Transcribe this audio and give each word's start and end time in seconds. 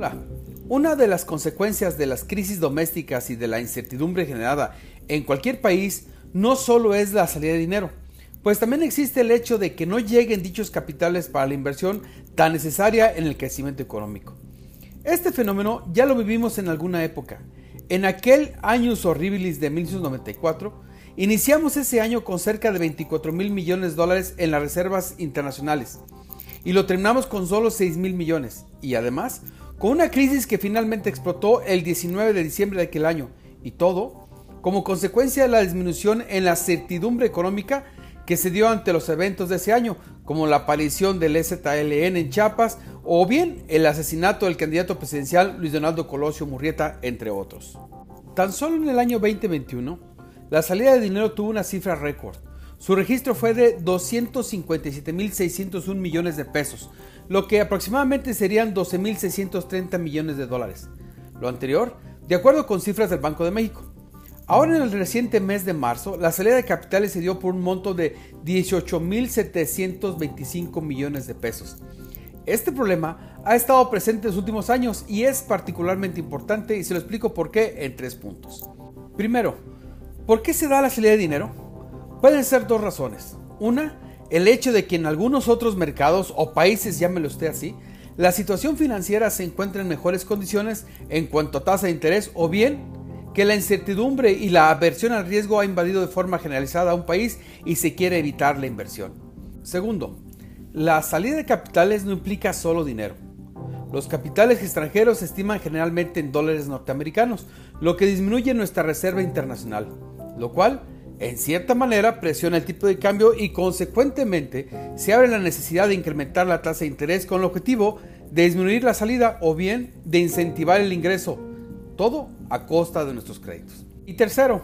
Hola. 0.00 0.14
Una 0.70 0.96
de 0.96 1.06
las 1.06 1.26
consecuencias 1.26 1.98
de 1.98 2.06
las 2.06 2.24
crisis 2.24 2.58
domésticas 2.58 3.28
y 3.28 3.36
de 3.36 3.46
la 3.46 3.60
incertidumbre 3.60 4.24
generada 4.24 4.74
en 5.08 5.24
cualquier 5.24 5.60
país 5.60 6.06
no 6.32 6.56
solo 6.56 6.94
es 6.94 7.12
la 7.12 7.26
salida 7.26 7.52
de 7.52 7.58
dinero, 7.58 7.90
pues 8.42 8.58
también 8.58 8.82
existe 8.82 9.20
el 9.20 9.30
hecho 9.30 9.58
de 9.58 9.74
que 9.74 9.84
no 9.84 9.98
lleguen 9.98 10.42
dichos 10.42 10.70
capitales 10.70 11.28
para 11.28 11.48
la 11.48 11.52
inversión 11.52 12.00
tan 12.34 12.54
necesaria 12.54 13.14
en 13.14 13.26
el 13.26 13.36
crecimiento 13.36 13.82
económico. 13.82 14.38
Este 15.04 15.32
fenómeno 15.32 15.84
ya 15.92 16.06
lo 16.06 16.16
vivimos 16.16 16.56
en 16.56 16.70
alguna 16.70 17.04
época. 17.04 17.42
En 17.90 18.06
aquel 18.06 18.54
años 18.62 19.04
horribilis 19.04 19.60
de 19.60 19.68
1994, 19.68 20.82
iniciamos 21.18 21.76
ese 21.76 22.00
año 22.00 22.24
con 22.24 22.38
cerca 22.38 22.72
de 22.72 22.78
24 22.78 23.34
mil 23.34 23.50
millones 23.50 23.90
de 23.90 23.96
dólares 23.96 24.32
en 24.38 24.50
las 24.50 24.62
reservas 24.62 25.16
internacionales 25.18 25.98
y 26.64 26.72
lo 26.72 26.86
terminamos 26.86 27.26
con 27.26 27.46
solo 27.46 27.70
6 27.70 27.96
mil 27.96 28.14
millones 28.14 28.64
y 28.82 28.94
además 28.94 29.42
con 29.80 29.92
una 29.92 30.10
crisis 30.10 30.46
que 30.46 30.58
finalmente 30.58 31.08
explotó 31.08 31.62
el 31.62 31.82
19 31.82 32.34
de 32.34 32.44
diciembre 32.44 32.80
de 32.80 32.88
aquel 32.88 33.06
año, 33.06 33.30
y 33.62 33.70
todo 33.70 34.28
como 34.60 34.84
consecuencia 34.84 35.44
de 35.44 35.48
la 35.48 35.62
disminución 35.62 36.22
en 36.28 36.44
la 36.44 36.54
certidumbre 36.54 37.26
económica 37.26 37.84
que 38.26 38.36
se 38.36 38.50
dio 38.50 38.68
ante 38.68 38.92
los 38.92 39.08
eventos 39.08 39.48
de 39.48 39.56
ese 39.56 39.72
año, 39.72 39.96
como 40.26 40.46
la 40.46 40.56
aparición 40.56 41.18
del 41.18 41.42
ZLN 41.42 42.18
en 42.18 42.28
Chiapas 42.28 42.76
o 43.04 43.24
bien 43.24 43.64
el 43.68 43.86
asesinato 43.86 44.44
del 44.44 44.58
candidato 44.58 44.98
presidencial 44.98 45.56
Luis 45.58 45.72
Donaldo 45.72 46.06
Colosio 46.06 46.44
Murrieta, 46.44 46.98
entre 47.00 47.30
otros. 47.30 47.78
Tan 48.36 48.52
solo 48.52 48.76
en 48.76 48.86
el 48.86 48.98
año 48.98 49.18
2021, 49.18 49.98
la 50.50 50.60
salida 50.60 50.92
de 50.92 51.00
dinero 51.00 51.32
tuvo 51.32 51.48
una 51.48 51.64
cifra 51.64 51.94
récord. 51.94 52.36
Su 52.80 52.96
registro 52.96 53.34
fue 53.34 53.52
de 53.52 53.78
257.601 53.78 55.94
millones 55.96 56.38
de 56.38 56.46
pesos, 56.46 56.88
lo 57.28 57.46
que 57.46 57.60
aproximadamente 57.60 58.32
serían 58.32 58.74
12.630 58.74 59.98
millones 59.98 60.38
de 60.38 60.46
dólares. 60.46 60.88
Lo 61.38 61.50
anterior, 61.50 61.98
de 62.26 62.36
acuerdo 62.36 62.66
con 62.66 62.80
cifras 62.80 63.10
del 63.10 63.20
Banco 63.20 63.44
de 63.44 63.50
México. 63.50 63.82
Ahora 64.46 64.74
en 64.74 64.80
el 64.82 64.92
reciente 64.92 65.40
mes 65.40 65.66
de 65.66 65.74
marzo, 65.74 66.16
la 66.16 66.32
salida 66.32 66.56
de 66.56 66.64
capitales 66.64 67.12
se 67.12 67.20
dio 67.20 67.38
por 67.38 67.54
un 67.54 67.60
monto 67.60 67.92
de 67.92 68.16
18.725 68.46 70.80
millones 70.80 71.26
de 71.26 71.34
pesos. 71.34 71.76
Este 72.46 72.72
problema 72.72 73.36
ha 73.44 73.56
estado 73.56 73.90
presente 73.90 74.26
en 74.26 74.32
los 74.32 74.38
últimos 74.38 74.70
años 74.70 75.04
y 75.06 75.24
es 75.24 75.42
particularmente 75.42 76.18
importante 76.18 76.78
y 76.78 76.84
se 76.84 76.94
lo 76.94 77.00
explico 77.00 77.34
por 77.34 77.50
qué 77.50 77.84
en 77.84 77.94
tres 77.94 78.14
puntos. 78.14 78.70
Primero, 79.18 79.58
¿por 80.26 80.40
qué 80.40 80.54
se 80.54 80.66
da 80.66 80.80
la 80.80 80.88
salida 80.88 81.10
de 81.10 81.18
dinero? 81.18 81.59
Pueden 82.20 82.44
ser 82.44 82.66
dos 82.66 82.80
razones. 82.80 83.36
Una, 83.58 83.98
el 84.30 84.46
hecho 84.46 84.72
de 84.72 84.86
que 84.86 84.96
en 84.96 85.06
algunos 85.06 85.48
otros 85.48 85.76
mercados 85.76 86.32
o 86.36 86.52
países, 86.52 86.98
llámelo 86.98 87.28
usted 87.28 87.48
así, 87.48 87.74
la 88.16 88.32
situación 88.32 88.76
financiera 88.76 89.30
se 89.30 89.44
encuentra 89.44 89.80
en 89.80 89.88
mejores 89.88 90.26
condiciones 90.26 90.86
en 91.08 91.26
cuanto 91.26 91.58
a 91.58 91.64
tasa 91.64 91.86
de 91.86 91.92
interés 91.92 92.30
o 92.34 92.48
bien 92.50 92.92
que 93.32 93.46
la 93.46 93.54
incertidumbre 93.54 94.32
y 94.32 94.50
la 94.50 94.70
aversión 94.70 95.12
al 95.12 95.26
riesgo 95.26 95.60
ha 95.60 95.64
invadido 95.64 96.00
de 96.02 96.08
forma 96.08 96.38
generalizada 96.38 96.90
a 96.90 96.94
un 96.94 97.06
país 97.06 97.38
y 97.64 97.76
se 97.76 97.94
quiere 97.94 98.18
evitar 98.18 98.58
la 98.58 98.66
inversión. 98.66 99.12
Segundo, 99.62 100.18
la 100.72 101.00
salida 101.02 101.36
de 101.36 101.46
capitales 101.46 102.04
no 102.04 102.12
implica 102.12 102.52
solo 102.52 102.84
dinero. 102.84 103.14
Los 103.92 104.08
capitales 104.08 104.62
extranjeros 104.62 105.18
se 105.18 105.24
estiman 105.24 105.60
generalmente 105.60 106.20
en 106.20 106.32
dólares 106.32 106.68
norteamericanos, 106.68 107.46
lo 107.80 107.96
que 107.96 108.06
disminuye 108.06 108.52
nuestra 108.52 108.82
reserva 108.82 109.22
internacional, 109.22 109.88
lo 110.36 110.52
cual 110.52 110.82
en 111.20 111.36
cierta 111.36 111.74
manera 111.74 112.18
presiona 112.18 112.56
el 112.56 112.64
tipo 112.64 112.86
de 112.86 112.98
cambio 112.98 113.34
y 113.34 113.50
consecuentemente 113.50 114.68
se 114.96 115.12
abre 115.12 115.28
la 115.28 115.38
necesidad 115.38 115.86
de 115.86 115.94
incrementar 115.94 116.46
la 116.46 116.62
tasa 116.62 116.80
de 116.80 116.86
interés 116.86 117.26
con 117.26 117.40
el 117.40 117.44
objetivo 117.44 117.98
de 118.30 118.44
disminuir 118.44 118.82
la 118.82 118.94
salida 118.94 119.38
o 119.42 119.54
bien 119.54 119.92
de 120.04 120.18
incentivar 120.18 120.80
el 120.80 120.94
ingreso, 120.94 121.38
todo 121.96 122.30
a 122.48 122.64
costa 122.64 123.04
de 123.04 123.12
nuestros 123.12 123.38
créditos. 123.38 123.84
Y 124.06 124.14
tercero, 124.14 124.62